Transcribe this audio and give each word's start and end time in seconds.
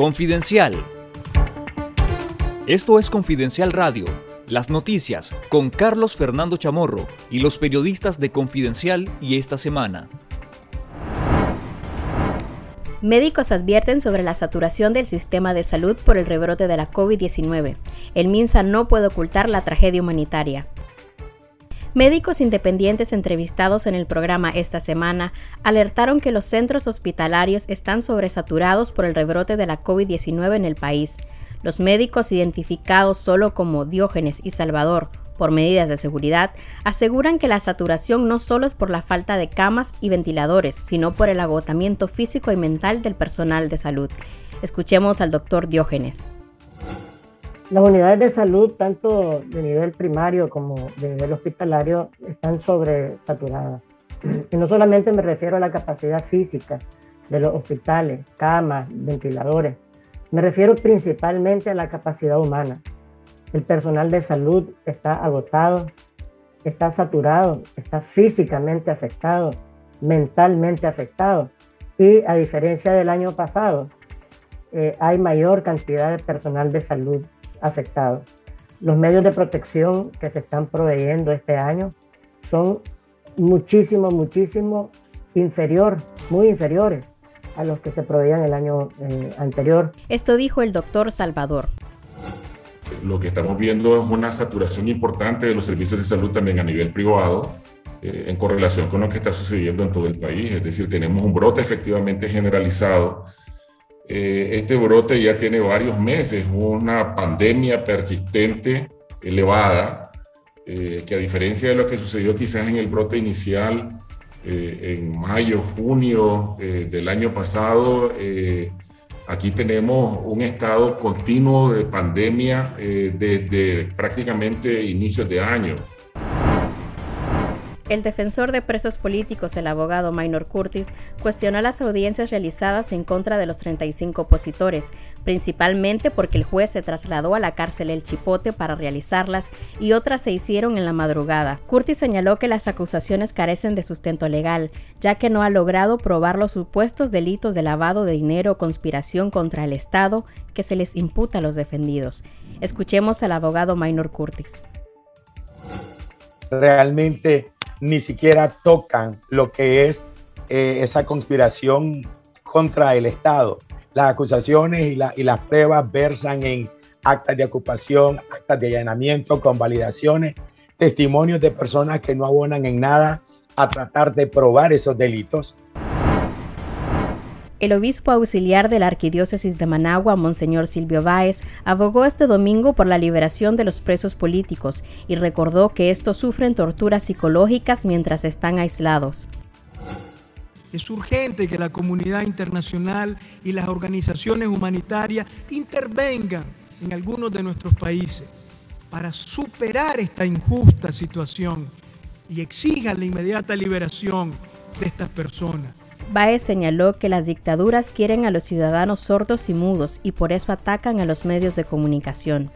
Confidencial. 0.00 0.82
Esto 2.66 2.98
es 2.98 3.10
Confidencial 3.10 3.70
Radio, 3.70 4.06
las 4.48 4.70
noticias 4.70 5.36
con 5.50 5.68
Carlos 5.68 6.16
Fernando 6.16 6.56
Chamorro 6.56 7.06
y 7.30 7.40
los 7.40 7.58
periodistas 7.58 8.18
de 8.18 8.32
Confidencial 8.32 9.10
y 9.20 9.36
esta 9.36 9.58
semana. 9.58 10.08
Médicos 13.02 13.52
advierten 13.52 14.00
sobre 14.00 14.22
la 14.22 14.32
saturación 14.32 14.94
del 14.94 15.04
sistema 15.04 15.52
de 15.52 15.64
salud 15.64 15.98
por 16.02 16.16
el 16.16 16.24
rebrote 16.24 16.66
de 16.66 16.78
la 16.78 16.90
COVID-19. 16.90 17.76
El 18.14 18.28
MINSA 18.28 18.62
no 18.62 18.88
puede 18.88 19.08
ocultar 19.08 19.50
la 19.50 19.64
tragedia 19.64 20.00
humanitaria. 20.00 20.66
Médicos 21.92 22.40
independientes 22.40 23.12
entrevistados 23.12 23.88
en 23.88 23.96
el 23.96 24.06
programa 24.06 24.50
esta 24.50 24.78
semana 24.78 25.32
alertaron 25.64 26.20
que 26.20 26.30
los 26.30 26.44
centros 26.44 26.86
hospitalarios 26.86 27.64
están 27.68 28.00
sobresaturados 28.00 28.92
por 28.92 29.04
el 29.04 29.14
rebrote 29.14 29.56
de 29.56 29.66
la 29.66 29.80
COVID-19 29.80 30.54
en 30.54 30.64
el 30.64 30.76
país. 30.76 31.16
Los 31.64 31.80
médicos 31.80 32.30
identificados 32.30 33.18
solo 33.18 33.54
como 33.54 33.86
Diógenes 33.86 34.40
y 34.44 34.52
Salvador 34.52 35.08
por 35.36 35.50
medidas 35.50 35.88
de 35.88 35.96
seguridad 35.96 36.52
aseguran 36.84 37.40
que 37.40 37.48
la 37.48 37.58
saturación 37.58 38.28
no 38.28 38.38
solo 38.38 38.66
es 38.66 38.74
por 38.74 38.90
la 38.90 39.02
falta 39.02 39.36
de 39.36 39.48
camas 39.48 39.94
y 40.00 40.10
ventiladores, 40.10 40.76
sino 40.76 41.14
por 41.14 41.28
el 41.28 41.40
agotamiento 41.40 42.06
físico 42.06 42.52
y 42.52 42.56
mental 42.56 43.02
del 43.02 43.16
personal 43.16 43.68
de 43.68 43.78
salud. 43.78 44.10
Escuchemos 44.62 45.20
al 45.20 45.32
doctor 45.32 45.66
Diógenes. 45.68 46.28
Las 47.70 47.88
unidades 47.88 48.18
de 48.18 48.30
salud, 48.30 48.72
tanto 48.72 49.38
de 49.46 49.62
nivel 49.62 49.92
primario 49.92 50.50
como 50.50 50.74
de 50.96 51.14
nivel 51.14 51.32
hospitalario, 51.32 52.10
están 52.26 52.58
sobresaturadas. 52.58 53.80
Y 54.50 54.56
no 54.56 54.66
solamente 54.66 55.12
me 55.12 55.22
refiero 55.22 55.56
a 55.56 55.60
la 55.60 55.70
capacidad 55.70 56.18
física 56.24 56.80
de 57.28 57.38
los 57.38 57.54
hospitales, 57.54 58.28
camas, 58.36 58.88
ventiladores, 58.90 59.76
me 60.32 60.40
refiero 60.40 60.74
principalmente 60.74 61.70
a 61.70 61.74
la 61.74 61.88
capacidad 61.88 62.40
humana. 62.40 62.80
El 63.52 63.62
personal 63.62 64.10
de 64.10 64.20
salud 64.20 64.70
está 64.84 65.12
agotado, 65.12 65.86
está 66.64 66.90
saturado, 66.90 67.62
está 67.76 68.00
físicamente 68.00 68.90
afectado, 68.90 69.50
mentalmente 70.00 70.88
afectado. 70.88 71.50
Y 71.98 72.24
a 72.26 72.34
diferencia 72.34 72.92
del 72.92 73.08
año 73.08 73.36
pasado, 73.36 73.90
eh, 74.72 74.96
hay 74.98 75.18
mayor 75.18 75.62
cantidad 75.62 76.16
de 76.16 76.22
personal 76.22 76.72
de 76.72 76.80
salud 76.80 77.24
afectados. 77.60 78.22
Los 78.80 78.96
medios 78.96 79.22
de 79.22 79.32
protección 79.32 80.10
que 80.10 80.30
se 80.30 80.38
están 80.38 80.66
proveyendo 80.66 81.32
este 81.32 81.56
año 81.56 81.90
son 82.50 82.80
muchísimo, 83.36 84.10
muchísimo 84.10 84.90
inferior, 85.34 85.98
muy 86.30 86.48
inferiores 86.48 87.06
a 87.56 87.64
los 87.64 87.80
que 87.80 87.92
se 87.92 88.02
proveían 88.02 88.44
el 88.44 88.54
año 88.54 88.88
eh, 89.00 89.30
anterior. 89.38 89.92
Esto 90.08 90.36
dijo 90.36 90.62
el 90.62 90.72
doctor 90.72 91.12
Salvador. 91.12 91.68
Lo 93.04 93.20
que 93.20 93.28
estamos 93.28 93.56
viendo 93.56 94.02
es 94.02 94.08
una 94.08 94.32
saturación 94.32 94.88
importante 94.88 95.46
de 95.46 95.54
los 95.54 95.66
servicios 95.66 95.98
de 95.98 96.04
salud 96.04 96.30
también 96.30 96.58
a 96.58 96.64
nivel 96.64 96.92
privado, 96.92 97.52
eh, 98.02 98.24
en 98.28 98.36
correlación 98.36 98.88
con 98.88 99.00
lo 99.02 99.08
que 99.08 99.18
está 99.18 99.32
sucediendo 99.32 99.82
en 99.84 99.92
todo 99.92 100.06
el 100.06 100.18
país. 100.18 100.50
Es 100.52 100.64
decir, 100.64 100.88
tenemos 100.88 101.22
un 101.22 101.32
brote 101.32 101.60
efectivamente 101.60 102.28
generalizado 102.28 103.26
eh, 104.12 104.58
este 104.58 104.74
brote 104.74 105.22
ya 105.22 105.38
tiene 105.38 105.60
varios 105.60 105.96
meses, 105.96 106.44
una 106.52 107.14
pandemia 107.14 107.84
persistente, 107.84 108.88
elevada, 109.22 110.10
eh, 110.66 111.04
que 111.06 111.14
a 111.14 111.18
diferencia 111.18 111.68
de 111.68 111.76
lo 111.76 111.86
que 111.86 111.96
sucedió 111.96 112.34
quizás 112.34 112.66
en 112.66 112.74
el 112.74 112.88
brote 112.88 113.16
inicial 113.16 113.86
eh, 114.44 114.98
en 114.98 115.16
mayo, 115.16 115.62
junio 115.76 116.56
del 116.58 117.08
año 117.08 117.32
pasado, 117.32 118.12
aquí 119.28 119.52
tenemos 119.52 120.18
un 120.24 120.42
estado 120.42 120.98
continuo 120.98 121.72
de 121.72 121.84
pandemia 121.84 122.74
desde 122.76 123.84
prácticamente 123.94 124.82
inicios 124.82 125.28
de 125.28 125.38
año. 125.40 125.76
El 127.90 128.04
defensor 128.04 128.52
de 128.52 128.62
presos 128.62 128.98
políticos, 128.98 129.56
el 129.56 129.66
abogado 129.66 130.12
Minor 130.12 130.46
Curtis, 130.46 130.92
cuestionó 131.20 131.60
las 131.60 131.80
audiencias 131.80 132.30
realizadas 132.30 132.92
en 132.92 133.02
contra 133.02 133.36
de 133.36 133.46
los 133.46 133.56
35 133.56 134.22
opositores, 134.22 134.92
principalmente 135.24 136.12
porque 136.12 136.38
el 136.38 136.44
juez 136.44 136.70
se 136.70 136.82
trasladó 136.82 137.34
a 137.34 137.40
la 137.40 137.56
cárcel 137.56 137.90
El 137.90 138.04
Chipote 138.04 138.52
para 138.52 138.76
realizarlas 138.76 139.50
y 139.80 139.90
otras 139.90 140.20
se 140.20 140.30
hicieron 140.30 140.78
en 140.78 140.84
la 140.84 140.92
madrugada. 140.92 141.58
Curtis 141.66 141.98
señaló 141.98 142.38
que 142.38 142.46
las 142.46 142.68
acusaciones 142.68 143.32
carecen 143.32 143.74
de 143.74 143.82
sustento 143.82 144.28
legal, 144.28 144.70
ya 145.00 145.16
que 145.16 145.28
no 145.28 145.42
ha 145.42 145.50
logrado 145.50 145.98
probar 145.98 146.38
los 146.38 146.52
supuestos 146.52 147.10
delitos 147.10 147.56
de 147.56 147.62
lavado 147.62 148.04
de 148.04 148.12
dinero 148.12 148.52
o 148.52 148.56
conspiración 148.56 149.32
contra 149.32 149.64
el 149.64 149.72
Estado 149.72 150.24
que 150.54 150.62
se 150.62 150.76
les 150.76 150.94
imputa 150.94 151.38
a 151.38 151.40
los 151.40 151.56
defendidos. 151.56 152.22
Escuchemos 152.60 153.24
al 153.24 153.32
abogado 153.32 153.74
Minor 153.74 154.10
Curtis. 154.10 154.62
Realmente 156.52 157.50
ni 157.80 158.00
siquiera 158.00 158.48
tocan 158.62 159.20
lo 159.30 159.50
que 159.50 159.88
es 159.88 160.08
eh, 160.48 160.78
esa 160.82 161.04
conspiración 161.04 162.02
contra 162.42 162.94
el 162.94 163.06
Estado. 163.06 163.58
Las 163.94 164.12
acusaciones 164.12 164.86
y, 164.86 164.98
y 165.16 165.24
las 165.24 165.40
pruebas 165.40 165.90
versan 165.90 166.42
en 166.42 166.70
actas 167.04 167.36
de 167.36 167.44
ocupación, 167.44 168.18
actas 168.18 168.60
de 168.60 168.68
allanamiento, 168.68 169.40
convalidaciones, 169.40 170.34
testimonios 170.76 171.40
de 171.40 171.50
personas 171.50 172.00
que 172.00 172.14
no 172.14 172.26
abonan 172.26 172.66
en 172.66 172.80
nada 172.80 173.22
a 173.56 173.68
tratar 173.68 174.14
de 174.14 174.26
probar 174.26 174.72
esos 174.72 174.96
delitos. 174.96 175.56
El 177.60 177.74
obispo 177.74 178.10
auxiliar 178.10 178.70
de 178.70 178.78
la 178.78 178.86
Arquidiócesis 178.86 179.58
de 179.58 179.66
Managua, 179.66 180.16
Monseñor 180.16 180.66
Silvio 180.66 181.02
Báez, 181.02 181.42
abogó 181.66 182.06
este 182.06 182.26
domingo 182.26 182.72
por 182.72 182.86
la 182.86 182.96
liberación 182.96 183.56
de 183.56 183.64
los 183.64 183.82
presos 183.82 184.14
políticos 184.14 184.82
y 185.08 185.16
recordó 185.16 185.68
que 185.68 185.90
estos 185.90 186.16
sufren 186.16 186.54
torturas 186.54 187.04
psicológicas 187.04 187.84
mientras 187.84 188.24
están 188.24 188.58
aislados. 188.58 189.28
Es 190.72 190.88
urgente 190.88 191.48
que 191.48 191.58
la 191.58 191.68
comunidad 191.68 192.22
internacional 192.22 193.18
y 193.44 193.52
las 193.52 193.68
organizaciones 193.68 194.48
humanitarias 194.48 195.26
intervengan 195.50 196.44
en 196.80 196.94
algunos 196.94 197.30
de 197.30 197.42
nuestros 197.42 197.74
países 197.74 198.24
para 198.88 199.12
superar 199.12 200.00
esta 200.00 200.24
injusta 200.24 200.92
situación 200.92 201.68
y 202.26 202.40
exijan 202.40 202.98
la 202.98 203.04
inmediata 203.04 203.54
liberación 203.54 204.32
de 204.80 204.86
estas 204.86 205.10
personas. 205.10 205.79
Baez 206.12 206.42
señaló 206.42 206.94
que 206.94 207.08
las 207.08 207.26
dictaduras 207.26 207.90
quieren 207.90 208.24
a 208.24 208.32
los 208.32 208.42
ciudadanos 208.42 208.98
sordos 208.98 209.48
y 209.48 209.54
mudos 209.54 210.00
y 210.02 210.10
por 210.10 210.32
eso 210.32 210.50
atacan 210.50 210.98
a 210.98 211.04
los 211.04 211.24
medios 211.24 211.54
de 211.54 211.62
comunicación. 211.62 212.50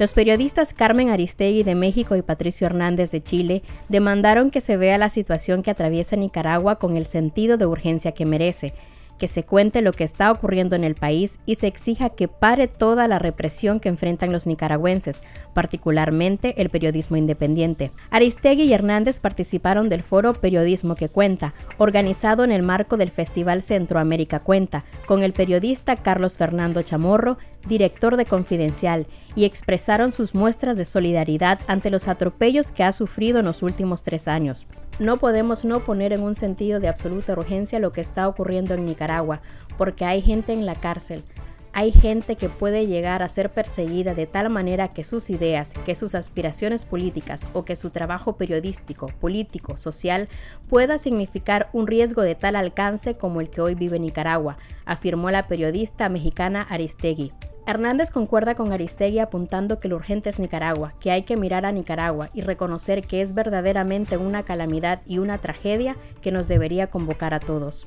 Los 0.00 0.12
periodistas 0.12 0.72
Carmen 0.72 1.10
Aristegui 1.10 1.62
de 1.62 1.76
México 1.76 2.16
y 2.16 2.22
Patricio 2.22 2.66
Hernández 2.66 3.12
de 3.12 3.22
Chile 3.22 3.62
demandaron 3.88 4.50
que 4.50 4.60
se 4.60 4.76
vea 4.76 4.98
la 4.98 5.10
situación 5.10 5.62
que 5.62 5.70
atraviesa 5.70 6.16
Nicaragua 6.16 6.76
con 6.76 6.96
el 6.96 7.06
sentido 7.06 7.56
de 7.56 7.66
urgencia 7.66 8.12
que 8.12 8.26
merece, 8.26 8.72
que 9.20 9.28
se 9.28 9.44
cuente 9.44 9.82
lo 9.82 9.92
que 9.92 10.02
está 10.02 10.32
ocurriendo 10.32 10.74
en 10.74 10.82
el 10.82 10.94
país 10.94 11.40
y 11.44 11.56
se 11.56 11.66
exija 11.66 12.08
que 12.08 12.26
pare 12.26 12.68
toda 12.68 13.06
la 13.06 13.18
represión 13.18 13.78
que 13.78 13.90
enfrentan 13.90 14.32
los 14.32 14.46
nicaragüenses, 14.46 15.20
particularmente 15.52 16.54
el 16.60 16.70
periodismo 16.70 17.18
independiente. 17.18 17.92
Aristegui 18.10 18.62
y 18.62 18.72
Hernández 18.72 19.18
participaron 19.18 19.90
del 19.90 20.02
foro 20.02 20.32
Periodismo 20.32 20.94
que 20.94 21.10
Cuenta, 21.10 21.52
organizado 21.76 22.44
en 22.44 22.50
el 22.50 22.62
marco 22.62 22.96
del 22.96 23.10
Festival 23.10 23.60
Centroamérica 23.60 24.40
Cuenta, 24.40 24.84
con 25.06 25.22
el 25.22 25.34
periodista 25.34 25.96
Carlos 25.96 26.38
Fernando 26.38 26.80
Chamorro, 26.80 27.36
director 27.68 28.16
de 28.16 28.24
Confidencial, 28.24 29.06
y 29.34 29.44
expresaron 29.44 30.12
sus 30.12 30.34
muestras 30.34 30.76
de 30.76 30.86
solidaridad 30.86 31.60
ante 31.66 31.90
los 31.90 32.08
atropellos 32.08 32.72
que 32.72 32.84
ha 32.84 32.92
sufrido 32.92 33.40
en 33.40 33.44
los 33.44 33.62
últimos 33.62 34.02
tres 34.02 34.28
años. 34.28 34.66
No 34.98 35.18
podemos 35.18 35.64
no 35.64 35.80
poner 35.80 36.12
en 36.12 36.22
un 36.22 36.34
sentido 36.34 36.80
de 36.80 36.88
absoluta 36.88 37.32
urgencia 37.32 37.78
lo 37.78 37.90
que 37.90 38.00
está 38.00 38.28
ocurriendo 38.28 38.74
en 38.74 38.84
Porque 39.76 40.04
hay 40.04 40.22
gente 40.22 40.52
en 40.52 40.66
la 40.66 40.74
cárcel, 40.74 41.24
hay 41.72 41.92
gente 41.92 42.36
que 42.36 42.48
puede 42.48 42.86
llegar 42.86 43.22
a 43.22 43.28
ser 43.28 43.50
perseguida 43.50 44.14
de 44.14 44.26
tal 44.26 44.50
manera 44.50 44.88
que 44.88 45.04
sus 45.04 45.30
ideas, 45.30 45.74
que 45.84 45.94
sus 45.94 46.14
aspiraciones 46.16 46.84
políticas 46.84 47.46
o 47.52 47.64
que 47.64 47.76
su 47.76 47.90
trabajo 47.90 48.36
periodístico, 48.36 49.06
político, 49.20 49.76
social 49.76 50.28
pueda 50.68 50.98
significar 50.98 51.70
un 51.72 51.86
riesgo 51.86 52.22
de 52.22 52.34
tal 52.34 52.56
alcance 52.56 53.14
como 53.14 53.40
el 53.40 53.50
que 53.50 53.60
hoy 53.60 53.76
vive 53.76 54.00
Nicaragua, 54.00 54.56
afirmó 54.84 55.30
la 55.30 55.46
periodista 55.46 56.08
mexicana 56.08 56.62
Aristegui. 56.62 57.32
Hernández 57.66 58.10
concuerda 58.10 58.56
con 58.56 58.72
Aristegui 58.72 59.20
apuntando 59.20 59.78
que 59.78 59.86
lo 59.86 59.94
urgente 59.94 60.28
es 60.28 60.40
Nicaragua, 60.40 60.94
que 60.98 61.12
hay 61.12 61.22
que 61.22 61.36
mirar 61.36 61.66
a 61.66 61.72
Nicaragua 61.72 62.30
y 62.34 62.40
reconocer 62.40 63.02
que 63.02 63.20
es 63.20 63.32
verdaderamente 63.34 64.16
una 64.16 64.42
calamidad 64.42 65.02
y 65.06 65.18
una 65.18 65.38
tragedia 65.38 65.94
que 66.20 66.32
nos 66.32 66.48
debería 66.48 66.88
convocar 66.88 67.32
a 67.32 67.38
todos. 67.38 67.86